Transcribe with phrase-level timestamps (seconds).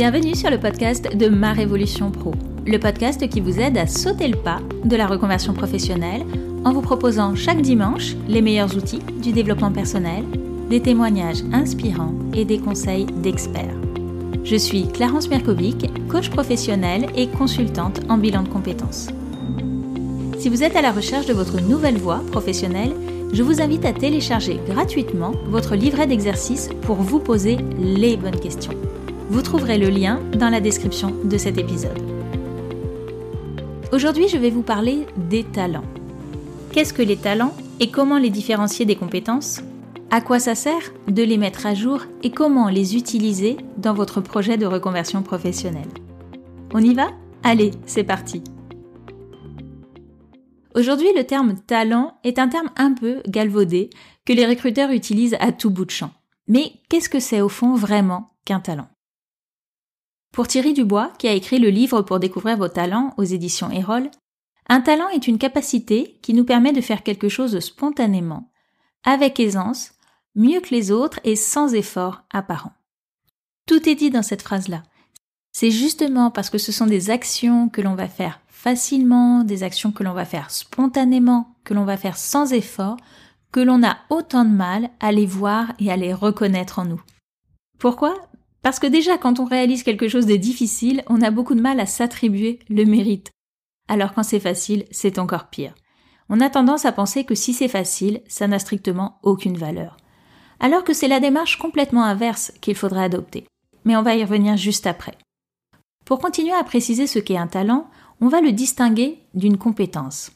[0.00, 2.32] Bienvenue sur le podcast de Ma Révolution Pro,
[2.66, 6.24] le podcast qui vous aide à sauter le pas de la reconversion professionnelle
[6.64, 10.24] en vous proposant chaque dimanche les meilleurs outils du développement personnel,
[10.70, 13.76] des témoignages inspirants et des conseils d'experts.
[14.42, 19.08] Je suis Clarence Merkovic, coach professionnelle et consultante en bilan de compétences.
[20.38, 22.94] Si vous êtes à la recherche de votre nouvelle voie professionnelle,
[23.34, 28.72] je vous invite à télécharger gratuitement votre livret d'exercices pour vous poser les bonnes questions.
[29.30, 32.02] Vous trouverez le lien dans la description de cet épisode.
[33.92, 35.84] Aujourd'hui, je vais vous parler des talents.
[36.72, 39.60] Qu'est-ce que les talents et comment les différencier des compétences?
[40.10, 44.20] À quoi ça sert de les mettre à jour et comment les utiliser dans votre
[44.20, 45.92] projet de reconversion professionnelle?
[46.74, 47.10] On y va?
[47.44, 48.42] Allez, c'est parti
[50.74, 53.90] Aujourd'hui, le terme talent est un terme un peu galvaudé
[54.26, 56.10] que les recruteurs utilisent à tout bout de champ.
[56.48, 58.88] Mais qu'est-ce que c'est au fond vraiment qu'un talent?
[60.32, 64.10] Pour Thierry Dubois, qui a écrit le livre pour découvrir vos talents aux éditions Erol,
[64.68, 68.50] un talent est une capacité qui nous permet de faire quelque chose spontanément,
[69.02, 69.92] avec aisance,
[70.36, 72.72] mieux que les autres et sans effort apparent.
[73.66, 74.84] Tout est dit dans cette phrase-là.
[75.52, 79.90] C'est justement parce que ce sont des actions que l'on va faire facilement, des actions
[79.90, 82.98] que l'on va faire spontanément, que l'on va faire sans effort,
[83.52, 87.02] que l'on a autant de mal à les voir et à les reconnaître en nous.
[87.78, 88.14] Pourquoi?
[88.62, 91.80] Parce que déjà quand on réalise quelque chose de difficile, on a beaucoup de mal
[91.80, 93.30] à s'attribuer le mérite.
[93.88, 95.74] Alors quand c'est facile, c'est encore pire.
[96.28, 99.96] On a tendance à penser que si c'est facile, ça n'a strictement aucune valeur.
[100.60, 103.46] Alors que c'est la démarche complètement inverse qu'il faudrait adopter.
[103.84, 105.16] Mais on va y revenir juste après.
[106.04, 110.32] Pour continuer à préciser ce qu'est un talent, on va le distinguer d'une compétence.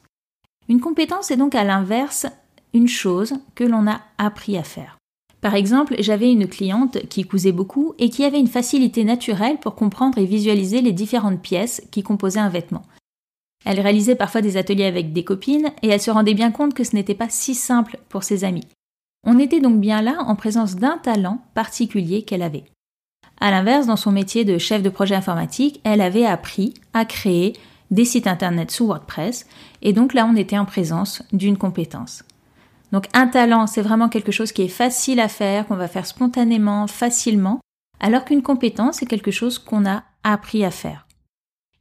[0.69, 2.27] Une compétence est donc à l'inverse
[2.73, 4.99] une chose que l'on a appris à faire.
[5.45, 9.75] Par exemple, j'avais une cliente qui cousait beaucoup et qui avait une facilité naturelle pour
[9.75, 12.81] comprendre et visualiser les différentes pièces qui composaient un vêtement.
[13.67, 16.83] Elle réalisait parfois des ateliers avec des copines et elle se rendait bien compte que
[16.83, 18.67] ce n'était pas si simple pour ses amis.
[19.27, 22.65] On était donc bien là en présence d'un talent particulier qu'elle avait.
[23.39, 27.53] À l'inverse, dans son métier de chef de projet informatique, elle avait appris à créer
[27.91, 29.45] des sites internet sous WordPress,
[29.83, 32.25] et donc là on était en présence d'une compétence.
[32.93, 36.07] Donc un talent, c'est vraiment quelque chose qui est facile à faire, qu'on va faire
[36.07, 37.61] spontanément, facilement,
[38.01, 41.07] alors qu'une compétence, c'est quelque chose qu'on a appris à faire.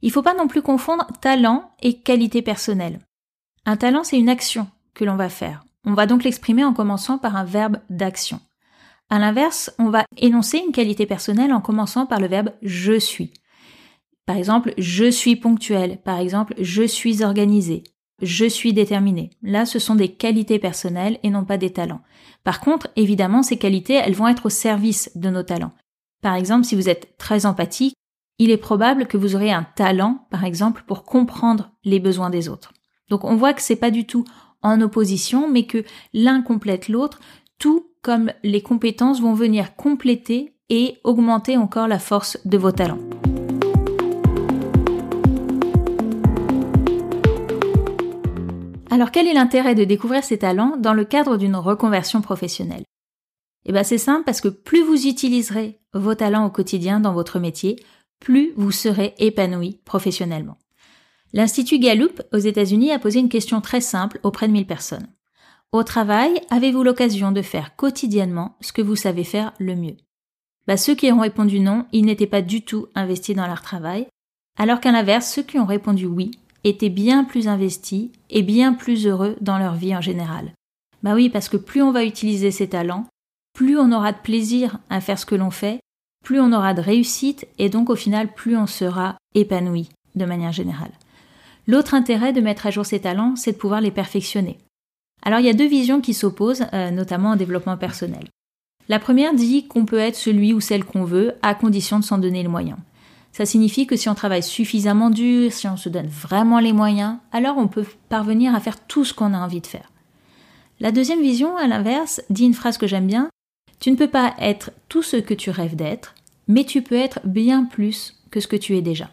[0.02, 2.98] Il ne faut pas non plus confondre talent et qualité personnelle.
[3.66, 5.64] Un talent, c'est une action que l'on va faire.
[5.86, 8.40] On va donc l'exprimer en commençant par un verbe d'action.
[9.10, 13.32] À l'inverse, on va énoncer une qualité personnelle en commençant par le verbe je suis.
[14.26, 15.98] Par exemple, je suis ponctuel.
[16.02, 17.84] Par exemple, je suis organisé.
[18.24, 19.28] Je suis déterminé.
[19.42, 22.00] Là, ce sont des qualités personnelles et non pas des talents.
[22.42, 25.74] Par contre, évidemment, ces qualités, elles vont être au service de nos talents.
[26.22, 27.94] Par exemple, si vous êtes très empathique,
[28.38, 32.48] il est probable que vous aurez un talent, par exemple, pour comprendre les besoins des
[32.48, 32.72] autres.
[33.10, 34.24] Donc, on voit que c'est pas du tout
[34.62, 35.84] en opposition, mais que
[36.14, 37.20] l'un complète l'autre,
[37.58, 43.00] tout comme les compétences vont venir compléter et augmenter encore la force de vos talents.
[48.94, 52.84] Alors quel est l'intérêt de découvrir ces talents dans le cadre d'une reconversion professionnelle?
[53.66, 57.40] Eh bien c'est simple parce que plus vous utiliserez vos talents au quotidien dans votre
[57.40, 57.84] métier,
[58.20, 60.58] plus vous serez épanoui professionnellement.
[61.32, 65.08] L'Institut Gallup aux États-Unis a posé une question très simple auprès de 1000 personnes.
[65.72, 69.96] Au travail, avez-vous l'occasion de faire quotidiennement ce que vous savez faire le mieux?
[70.68, 74.06] Bah, Ceux qui ont répondu non, ils n'étaient pas du tout investis dans leur travail,
[74.56, 76.30] alors qu'à l'inverse, ceux qui ont répondu oui
[76.64, 80.52] étaient bien plus investis et bien plus heureux dans leur vie en général.
[81.02, 83.06] Bah oui, parce que plus on va utiliser ses talents,
[83.52, 85.80] plus on aura de plaisir à faire ce que l'on fait,
[86.24, 90.52] plus on aura de réussite et donc au final plus on sera épanoui de manière
[90.52, 90.92] générale.
[91.66, 94.58] L'autre intérêt de mettre à jour ses talents, c'est de pouvoir les perfectionner.
[95.22, 98.28] Alors il y a deux visions qui s'opposent, euh, notamment en développement personnel.
[98.88, 102.18] La première dit qu'on peut être celui ou celle qu'on veut à condition de s'en
[102.18, 102.78] donner les moyens.
[103.36, 107.16] Ça signifie que si on travaille suffisamment dur, si on se donne vraiment les moyens,
[107.32, 109.90] alors on peut parvenir à faire tout ce qu'on a envie de faire.
[110.78, 113.28] La deuxième vision, à l'inverse, dit une phrase que j'aime bien.
[113.80, 116.14] Tu ne peux pas être tout ce que tu rêves d'être,
[116.46, 119.10] mais tu peux être bien plus que ce que tu es déjà.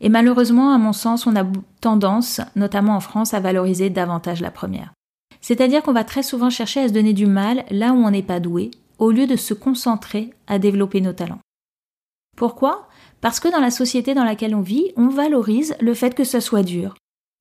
[0.00, 1.44] Et malheureusement, à mon sens, on a
[1.82, 4.94] tendance, notamment en France, à valoriser davantage la première.
[5.42, 8.22] C'est-à-dire qu'on va très souvent chercher à se donner du mal là où on n'est
[8.22, 11.40] pas doué, au lieu de se concentrer à développer nos talents.
[12.38, 12.88] Pourquoi?
[13.20, 16.40] Parce que dans la société dans laquelle on vit, on valorise le fait que ce
[16.40, 16.94] soit dur.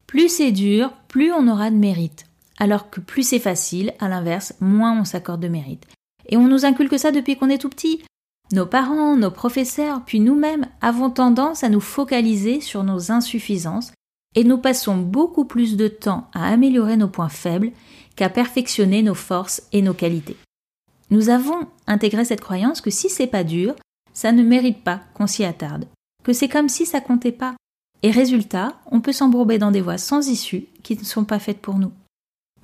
[0.08, 2.26] Plus c'est dur, plus on aura de mérite.
[2.58, 5.86] Alors que plus c'est facile, à l'inverse, moins on s'accorde de mérite.
[6.28, 8.04] Et on nous inculque ça depuis qu'on est tout petit.
[8.52, 13.92] Nos parents, nos professeurs, puis nous-mêmes avons tendance à nous focaliser sur nos insuffisances
[14.36, 17.72] et nous passons beaucoup plus de temps à améliorer nos points faibles
[18.16, 20.38] qu'à perfectionner nos forces et nos qualités.
[21.12, 23.76] Nous avons intégré cette croyance que si c'est pas dur,
[24.20, 25.86] ça ne mérite pas qu'on s'y attarde,
[26.26, 27.56] que c'est comme si ça comptait pas.
[28.04, 31.62] Et résultat, on peut s'embourber dans des voies sans issue qui ne sont pas faites
[31.62, 31.94] pour nous.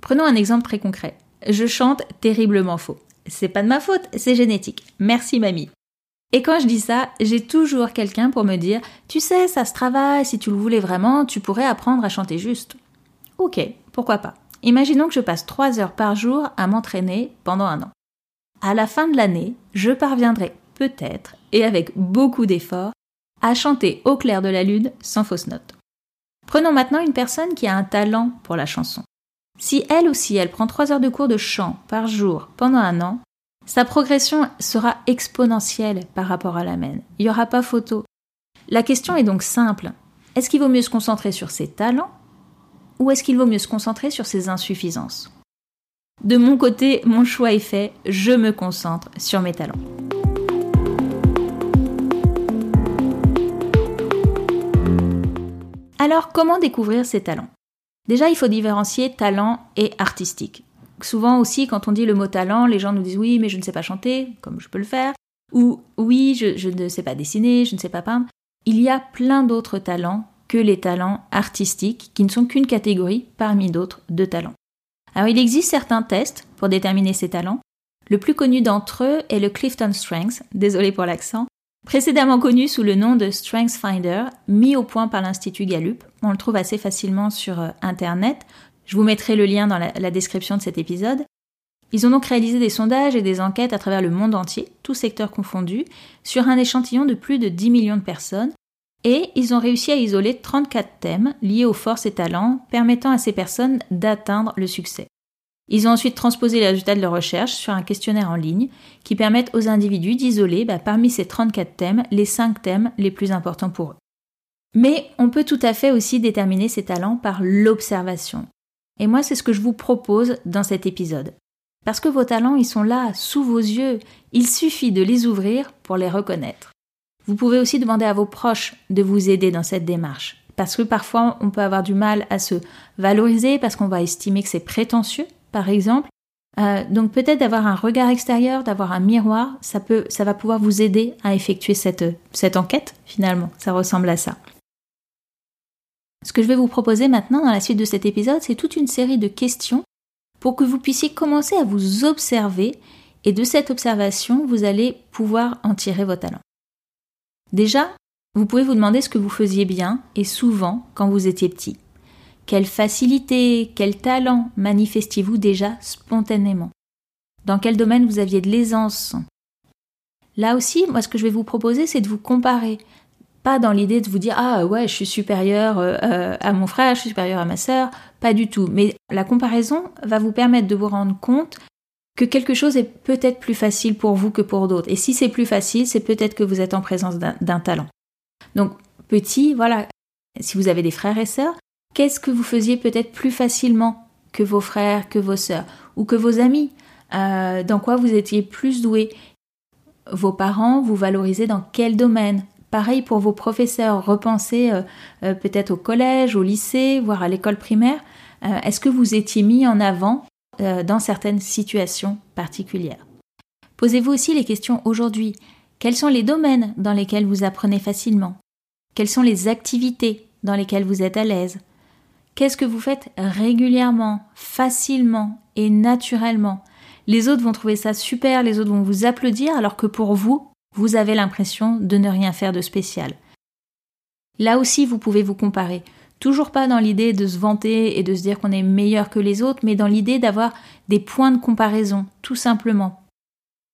[0.01, 1.17] Prenons un exemple très concret.
[1.47, 2.99] Je chante terriblement faux.
[3.27, 4.83] C'est pas de ma faute, c'est génétique.
[4.99, 5.69] Merci mamie.
[6.33, 9.73] Et quand je dis ça, j'ai toujours quelqu'un pour me dire Tu sais, ça se
[9.73, 12.75] travaille, si tu le voulais vraiment, tu pourrais apprendre à chanter juste.
[13.37, 13.61] Ok,
[13.93, 14.33] pourquoi pas.
[14.61, 17.91] Imaginons que je passe 3 heures par jour à m'entraîner pendant un an.
[18.59, 22.91] À la fin de l'année, je parviendrai peut-être, et avec beaucoup d'efforts,
[23.41, 25.75] à chanter au clair de la lune sans fausse note.
[26.47, 29.03] Prenons maintenant une personne qui a un talent pour la chanson.
[29.59, 33.01] Si elle aussi elle prend 3 heures de cours de chant par jour pendant un
[33.01, 33.19] an,
[33.65, 37.01] sa progression sera exponentielle par rapport à la mienne.
[37.17, 38.05] Il n'y aura pas photo.
[38.69, 39.91] La question est donc simple.
[40.35, 42.11] Est-ce qu'il vaut mieux se concentrer sur ses talents
[42.99, 45.31] ou est-ce qu'il vaut mieux se concentrer sur ses insuffisances?
[46.23, 49.75] De mon côté, mon choix est fait, je me concentre sur mes talents.
[56.05, 57.49] Alors, comment découvrir ses talents?
[58.07, 60.65] Déjà, il faut différencier talent et artistique
[61.01, 63.57] souvent aussi, quand on dit le mot talent, les gens nous disent oui, mais je
[63.57, 65.13] ne sais pas chanter, comme je peux le faire,
[65.51, 68.27] ou oui, je, ne sais pas dessiner, je ne sais pas peindre.
[68.65, 73.25] Il y a plein d'autres talents que les talents artistiques, qui ne sont qu'une catégorie
[73.37, 74.53] parmi d'autres de talents.
[75.13, 77.59] Alors il existe certains tests pour déterminer ces talents.
[78.09, 81.47] Le plus connu d'entre eux est le Clifton Strengths, désolé pour l'accent,
[81.85, 86.03] précédemment connu sous le nom de Strengths Finder, mis au point par l'Institut Gallup.
[86.23, 88.41] On le trouve assez facilement sur euh, Internet.
[88.85, 91.23] Je vous mettrai le lien dans la, description de cet épisode.
[91.91, 94.93] Ils ont donc réalisé des sondages et des enquêtes à travers le monde entier, tous
[94.93, 95.85] secteurs confondus,
[96.23, 98.51] sur un échantillon de plus de 10 millions de personnes,
[99.03, 103.17] et ils ont réussi à isoler 34 thèmes liés aux forces et talents permettant à
[103.17, 105.07] ces personnes d'atteindre le succès.
[105.67, 108.69] Ils ont ensuite transposé les résultats de leur recherche sur un questionnaire en ligne
[109.03, 113.31] qui permettent aux individus d'isoler bah, parmi ces 34 thèmes les 5 thèmes les plus
[113.31, 113.95] importants pour eux.
[114.75, 118.45] Mais on peut tout à fait aussi déterminer ces talents par l'observation.
[118.99, 121.33] Et moi, c'est ce que je vous propose dans cet épisode.
[121.85, 123.99] Parce que vos talents, ils sont là, sous vos yeux.
[124.33, 126.71] Il suffit de les ouvrir pour les reconnaître.
[127.25, 130.43] Vous pouvez aussi demander à vos proches de vous aider dans cette démarche.
[130.55, 132.55] Parce que parfois, on peut avoir du mal à se
[132.97, 136.09] valoriser parce qu'on va estimer que c'est prétentieux, par exemple.
[136.59, 140.59] Euh, donc peut-être d'avoir un regard extérieur, d'avoir un miroir, ça, peut, ça va pouvoir
[140.59, 142.03] vous aider à effectuer cette,
[142.33, 143.49] cette enquête, finalement.
[143.57, 144.35] Ça ressemble à ça.
[146.25, 148.75] Ce que je vais vous proposer maintenant dans la suite de cet épisode, c'est toute
[148.75, 149.85] une série de questions
[150.41, 152.77] pour que vous puissiez commencer à vous observer
[153.23, 156.41] et de cette observation, vous allez pouvoir en tirer vos talents.
[157.53, 157.91] Déjà,
[158.33, 161.77] vous pouvez vous demander ce que vous faisiez bien et souvent quand vous étiez petit.
[162.45, 166.71] Quelle facilité, quel talent manifestiez-vous déjà spontanément?
[167.45, 169.15] Dans quel domaine vous aviez de l'aisance?
[170.37, 172.77] Là aussi, moi ce que je vais vous proposer, c'est de vous comparer
[173.45, 176.65] pas dans l'idée de vous dire ah ouais je suis supérieur euh, euh, à mon
[176.65, 178.67] frère, je suis supérieur à ma sœur, pas du tout.
[178.71, 181.59] Mais la comparaison va vous permettre de vous rendre compte
[182.17, 184.89] que quelque chose est peut-être plus facile pour vous que pour d'autres.
[184.89, 187.85] Et si c'est plus facile, c'est peut-être que vous êtes en présence d'un talent.
[188.55, 188.71] Donc
[189.09, 189.87] petit, voilà,
[190.39, 191.55] si vous avez des frères et sœurs,
[191.95, 196.15] qu'est-ce que vous faisiez peut-être plus facilement que vos frères, que vos sœurs ou que
[196.15, 196.71] vos amis?
[197.15, 199.09] Euh, Dans quoi vous étiez plus doué
[200.11, 202.43] Vos parents vous valorisaient dans quel domaine?
[202.69, 204.81] Pareil pour vos professeurs, repensez euh,
[205.23, 208.03] euh, peut-être au collège, au lycée, voire à l'école primaire.
[208.63, 210.23] Est-ce que vous étiez mis en avant
[210.59, 213.07] dans certaines situations particulières?
[213.75, 215.35] Posez-vous aussi les questions aujourd'hui.
[215.79, 218.37] Quels sont les domaines dans lesquels vous apprenez facilement?
[218.93, 221.57] Quelles sont les activités dans lesquelles vous êtes à l'aise?
[222.35, 226.63] Qu'est-ce que vous faites régulièrement, facilement et naturellement?
[227.07, 230.51] Les autres vont trouver ça super, les autres vont vous applaudir, alors que pour vous,
[230.75, 233.13] vous avez l'impression de ne rien faire de spécial.
[234.37, 235.83] Là aussi, vous pouvez vous comparer.
[236.19, 239.19] Toujours pas dans l'idée de se vanter et de se dire qu'on est meilleur que
[239.19, 240.53] les autres, mais dans l'idée d'avoir
[240.89, 243.01] des points de comparaison, tout simplement.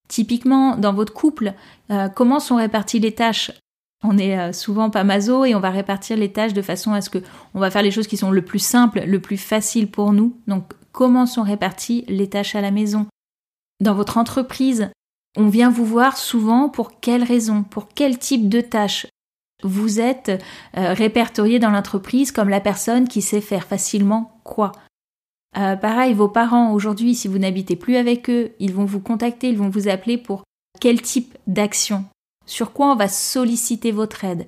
[0.08, 1.54] Typiquement, dans votre couple,
[1.90, 3.52] euh, comment sont réparties les tâches?
[4.04, 7.02] On est euh, souvent pas maso et on va répartir les tâches de façon à
[7.02, 7.20] ce que
[7.54, 10.36] on va faire les choses qui sont le plus simples, le plus facile pour nous.
[10.48, 13.08] Donc, comment sont réparties les tâches à la maison?
[13.80, 14.90] Dans votre entreprise,
[15.38, 19.08] on vient vous voir souvent pour quelle raison, pour quel type de tâche.
[19.64, 20.44] Vous êtes
[20.78, 24.72] euh, répertorié dans l'entreprise comme la personne qui sait faire facilement quoi?
[25.58, 29.50] Euh, pareil, vos parents aujourd'hui, si vous n'habitez plus avec eux, ils vont vous contacter,
[29.50, 30.44] ils vont vous appeler pour
[30.80, 32.06] quel type d'action,
[32.52, 34.46] sur quoi on va solliciter votre aide.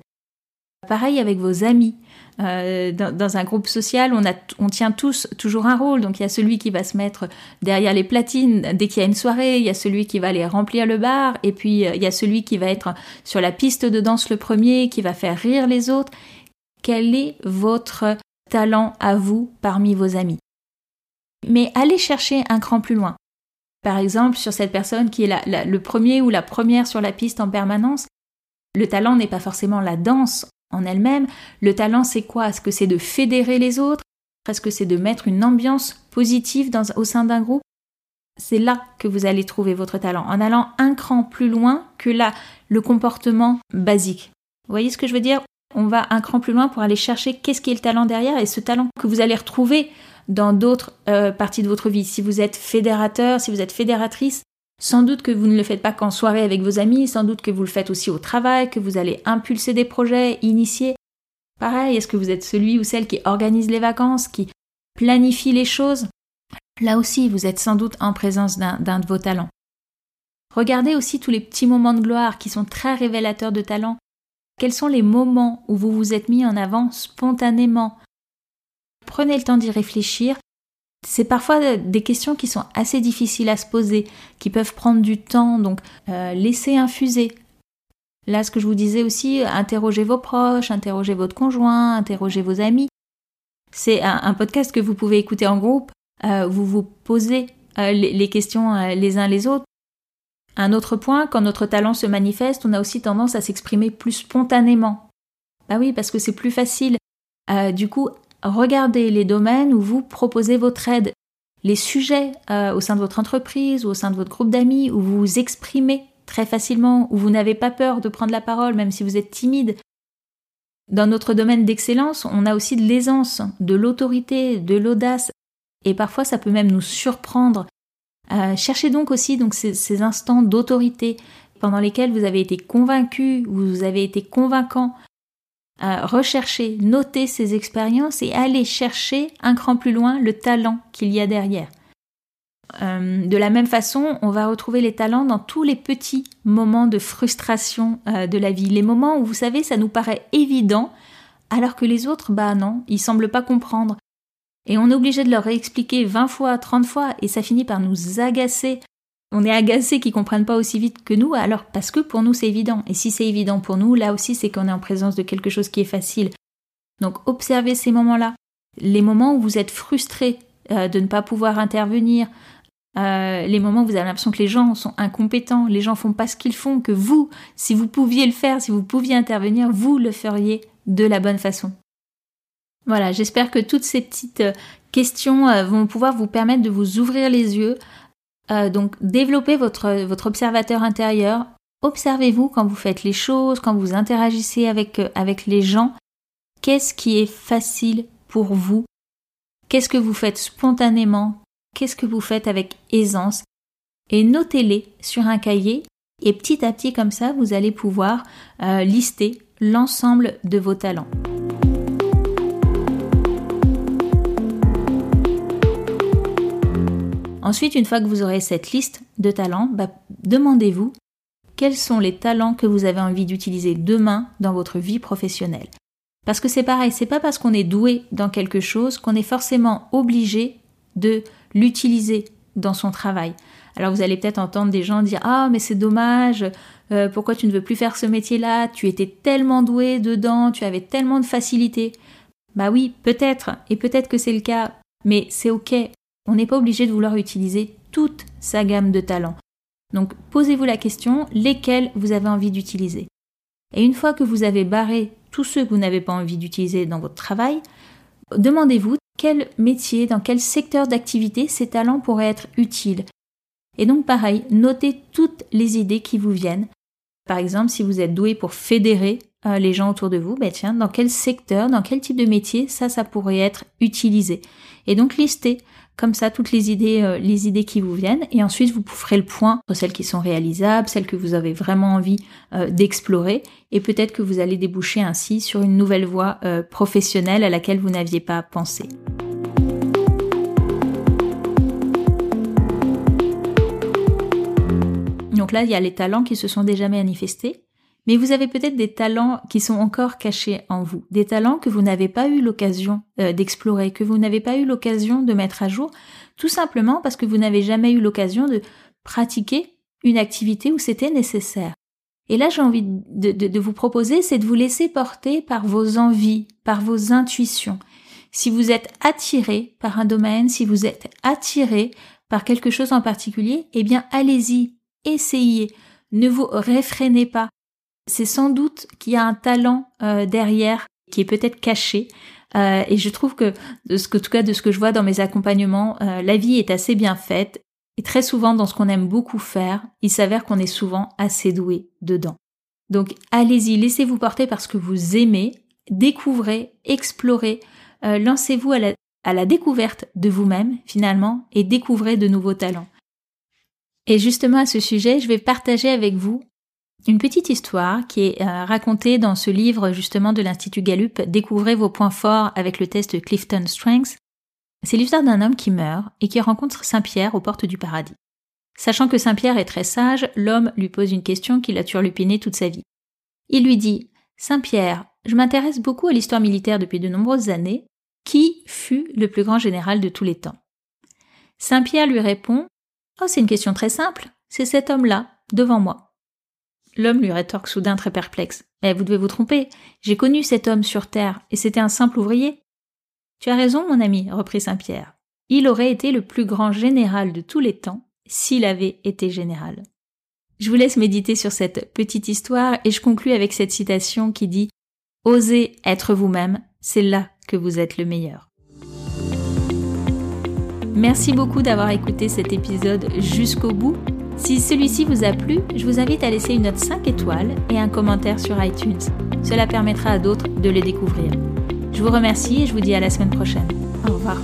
[0.86, 1.94] Pareil avec vos amis.
[2.40, 6.02] Euh, dans, un groupe social, on, a, on tient tous toujours un rôle.
[6.02, 7.28] Donc il y a celui qui va se mettre
[7.62, 10.28] derrière les platines dès qu'il y a une soirée, il y a celui qui va
[10.28, 12.92] aller remplir le bar, et puis euh, il y a celui qui va être
[13.24, 16.12] sur la piste de danse le premier, qui va faire rire les autres.
[16.82, 18.18] Quel est votre
[18.50, 20.38] talent à vous parmi vos amis?
[21.48, 23.16] Mais allez chercher un cran plus loin.
[23.84, 27.38] Par exemple, sur cette personne qui est le premier ou la première sur la piste
[27.38, 28.06] en permanence,
[28.74, 31.26] le talent n'est pas forcément la danse en elle-même.
[31.60, 32.48] Le talent, c'est quoi?
[32.48, 34.02] Est-ce que c'est de fédérer les autres?
[34.48, 37.62] Est-ce que c'est de mettre une ambiance positive au sein d'un groupe?
[38.40, 42.10] C'est là que vous allez trouver votre talent, en allant un cran plus loin que
[42.10, 42.32] là,
[42.68, 44.32] le comportement basique.
[44.66, 45.42] Vous voyez ce que je veux dire?
[45.74, 48.38] On va un cran plus loin pour aller chercher qu'est-ce qui est le talent derrière
[48.38, 49.90] et ce talent que vous allez retrouver
[50.28, 52.04] dans d'autres euh, parties de votre vie.
[52.04, 54.42] Si vous êtes fédérateur, si vous êtes fédératrice,
[54.80, 57.42] sans doute que vous ne le faites pas qu'en soirée avec vos amis, sans doute
[57.42, 60.96] que vous le faites aussi au travail, que vous allez impulser des projets, initier.
[61.60, 64.48] Pareil, est-ce que vous êtes celui ou celle qui organise les vacances, qui
[64.94, 66.08] planifie les choses?
[66.80, 69.48] Là aussi, vous êtes sans doute en présence d'un de vos talents.
[70.54, 73.96] Regardez aussi tous les petits moments de gloire qui sont très révélateurs de talent.
[74.58, 77.98] Quels sont les moments où vous vous êtes mis en avant spontanément?
[79.14, 80.36] Prenez le temps d'y réfléchir.
[81.06, 84.08] C'est parfois des questions qui sont assez difficiles à se poser,
[84.40, 85.78] qui peuvent prendre du temps, donc
[86.08, 87.30] euh, laissez infuser.
[88.26, 92.60] Là, ce que je vous disais aussi, interrogez vos proches, interrogez votre conjoint, interrogez vos
[92.60, 92.88] amis.
[93.70, 95.92] C'est un, podcast que vous pouvez écouter en groupe.
[96.24, 97.46] Euh, vous vous posez
[97.78, 99.64] euh, les, questions les uns les autres.
[100.56, 104.10] Un autre point, quand notre talent se manifeste, on a aussi tendance à s'exprimer plus
[104.10, 105.08] spontanément.
[105.68, 106.96] Bah oui, parce que c'est plus facile.
[107.74, 108.08] du coup,
[108.44, 111.12] regardez les domaines où vous proposez votre aide,
[111.62, 114.90] les sujets euh, au sein de votre entreprise ou au sein de votre groupe d'amis
[114.90, 118.74] où vous vous exprimez très facilement, où vous n'avez pas peur de prendre la parole
[118.74, 119.76] même si vous êtes timide.
[120.90, 125.30] Dans notre domaine d'excellence, on a aussi de l'aisance, de l'autorité, de l'audace,
[125.86, 127.66] et parfois ça peut même nous surprendre.
[128.32, 131.16] Euh, cherchez donc aussi donc ces, ces instants d'autorité
[131.60, 134.94] pendant lesquels vous avez été convaincu, vous avez été convaincant,
[135.80, 141.20] rechercher, noter ces expériences et aller chercher un cran plus loin le talent qu'il y
[141.20, 141.68] a derrière.
[142.82, 146.86] Euh, de la même façon, on va retrouver les talents dans tous les petits moments
[146.86, 150.92] de frustration euh, de la vie, les moments où vous savez ça nous paraît évident,
[151.50, 153.96] alors que les autres, bah non, ils semblent pas comprendre.
[154.66, 157.80] Et on est obligé de leur réexpliquer 20 fois, 30 fois, et ça finit par
[157.80, 158.80] nous agacer
[159.34, 162.32] on est agacé qu'ils comprennent pas aussi vite que nous, alors parce que pour nous
[162.32, 162.84] c'est évident.
[162.86, 165.50] Et si c'est évident pour nous, là aussi c'est qu'on est en présence de quelque
[165.50, 166.30] chose qui est facile.
[167.00, 168.36] Donc observez ces moments-là,
[168.78, 170.38] les moments où vous êtes frustré
[170.70, 172.28] euh, de ne pas pouvoir intervenir,
[172.96, 176.12] euh, les moments où vous avez l'impression que les gens sont incompétents, les gens font
[176.12, 179.68] pas ce qu'ils font, que vous, si vous pouviez le faire, si vous pouviez intervenir,
[179.72, 181.72] vous le feriez de la bonne façon.
[182.86, 184.52] Voilà, j'espère que toutes ces petites euh,
[184.92, 187.78] questions vont pouvoir vous permettre de vous ouvrir les yeux
[188.50, 191.46] euh, donc développez votre, votre observateur intérieur.
[191.82, 195.94] Observez-vous quand vous faites les choses, quand vous interagissez avec, euh, avec les gens.
[196.62, 198.84] Qu'est-ce qui est facile pour vous?
[199.68, 201.42] Qu'est-ce que vous faites spontanément?
[201.74, 203.42] Qu'est-ce que vous faites avec aisance?
[204.10, 205.82] Et notez-les sur un cahier
[206.22, 208.22] et petit à petit comme ça, vous allez pouvoir
[208.62, 211.08] euh, lister l'ensemble de vos talents.
[217.54, 219.88] Ensuite, une fois que vous aurez cette liste de talents, bah,
[220.24, 220.92] demandez-vous
[221.54, 225.68] quels sont les talents que vous avez envie d'utiliser demain dans votre vie professionnelle.
[226.26, 229.22] Parce que c'est pareil, c'est pas parce qu'on est doué dans quelque chose qu'on est
[229.22, 230.56] forcément obligé
[230.96, 231.22] de
[231.54, 232.24] l'utiliser
[232.56, 233.34] dans son travail.
[233.76, 236.44] Alors vous allez peut-être entendre des gens dire Ah, mais c'est dommage,
[236.90, 238.66] euh, pourquoi tu ne veux plus faire ce métier-là?
[238.66, 241.92] Tu étais tellement doué dedans, tu avais tellement de facilité.
[242.56, 244.72] Bah oui, peut-être, et peut-être que c'est le cas,
[245.04, 245.72] mais c'est ok,
[246.26, 249.36] on n'est pas obligé de vouloir utiliser toute sa gamme de talents.
[249.92, 253.06] Donc posez-vous la question, lesquels vous avez envie d'utiliser?
[253.74, 256.86] Et une fois que vous avez barré tous ceux que vous n'avez pas envie d'utiliser
[256.86, 257.60] dans votre travail,
[258.36, 263.04] demandez-vous quel métier, dans quel secteur d'activité ces talents pourraient être utiles.
[263.78, 266.66] Et donc pareil, notez toutes les idées qui vous viennent.
[267.26, 270.52] Par exemple, si vous êtes doué pour fédérer euh, les gens autour de vous, ben
[270.52, 274.42] tiens, dans quel secteur, dans quel type de métier ça, ça pourrait être utilisé?
[274.86, 275.58] Et donc listez
[275.96, 279.16] comme ça toutes les idées, euh, les idées qui vous viennent, et ensuite vous ferez
[279.16, 282.18] le point sur celles qui sont réalisables, celles que vous avez vraiment envie
[282.52, 287.44] euh, d'explorer, et peut-être que vous allez déboucher ainsi sur une nouvelle voie euh, professionnelle
[287.44, 288.88] à laquelle vous n'aviez pas pensé.
[295.32, 297.64] Donc là, il y a les talents qui se sont déjà manifestés,
[298.06, 301.70] mais vous avez peut-être des talents qui sont encore cachés en vous, des talents que
[301.70, 305.62] vous n'avez pas eu l'occasion euh, d'explorer, que vous n'avez pas eu l'occasion de mettre
[305.62, 305.90] à jour,
[306.36, 308.60] tout simplement parce que vous n'avez jamais eu l'occasion de
[309.04, 311.74] pratiquer une activité où c'était nécessaire.
[312.28, 315.98] Et là, j'ai envie de, de vous proposer, c'est de vous laisser porter par vos
[315.98, 317.78] envies, par vos intuitions.
[318.32, 321.90] Si vous êtes attiré par un domaine, si vous êtes attiré
[322.28, 325.72] par quelque chose en particulier, eh bien allez-y, essayez,
[326.12, 327.48] ne vous réfrénez pas.
[328.06, 332.08] C'est sans doute qu'il y a un talent euh, derrière qui est peut-être caché.
[332.56, 333.52] Euh, et je trouve que,
[333.86, 336.22] de ce que, en tout cas de ce que je vois dans mes accompagnements, euh,
[336.22, 337.62] la vie est assez bien faite.
[337.96, 341.52] Et très souvent, dans ce qu'on aime beaucoup faire, il s'avère qu'on est souvent assez
[341.52, 342.36] doué dedans.
[342.90, 345.52] Donc allez-y, laissez-vous porter parce que vous aimez,
[345.90, 347.60] découvrez, explorez,
[348.02, 352.88] lancez-vous à la, à la découverte de vous-même finalement et découvrez de nouveaux talents.
[354.06, 356.42] Et justement à ce sujet, je vais partager avec vous
[357.06, 361.74] une petite histoire qui est euh, racontée dans ce livre justement de l'Institut Gallup, Découvrez
[361.74, 364.16] vos points forts avec le test Clifton Strengths.
[364.84, 368.14] C'est l'histoire d'un homme qui meurt et qui rencontre Saint-Pierre aux portes du paradis.
[368.76, 372.56] Sachant que Saint-Pierre est très sage, l'homme lui pose une question qui l'a turlupiné toute
[372.56, 372.82] sa vie.
[373.48, 377.86] Il lui dit Saint-Pierre, je m'intéresse beaucoup à l'histoire militaire depuis de nombreuses années.
[378.24, 380.56] Qui fut le plus grand général de tous les temps?
[381.58, 382.66] Saint-Pierre lui répond
[383.20, 384.28] Oh, c'est une question très simple.
[384.48, 386.13] C'est cet homme-là, devant moi.
[386.96, 388.64] L'homme lui rétorque soudain très perplexe.
[388.82, 389.68] Mais vous devez vous tromper.
[390.00, 392.62] J'ai connu cet homme sur Terre, et c'était un simple ouvrier.
[393.40, 395.14] Tu as raison, mon ami, reprit Saint-Pierre.
[395.48, 399.82] Il aurait été le plus grand général de tous les temps s'il avait été général.
[400.58, 404.48] Je vous laisse méditer sur cette petite histoire et je conclus avec cette citation qui
[404.48, 404.70] dit
[405.24, 408.48] Osez être vous-même, c'est là que vous êtes le meilleur.
[410.94, 413.96] Merci beaucoup d'avoir écouté cet épisode jusqu'au bout.
[414.36, 417.78] Si celui-ci vous a plu, je vous invite à laisser une note 5 étoiles et
[417.78, 418.98] un commentaire sur iTunes.
[419.42, 421.30] Cela permettra à d'autres de le découvrir.
[421.92, 423.68] Je vous remercie et je vous dis à la semaine prochaine.
[424.08, 424.38] Au revoir.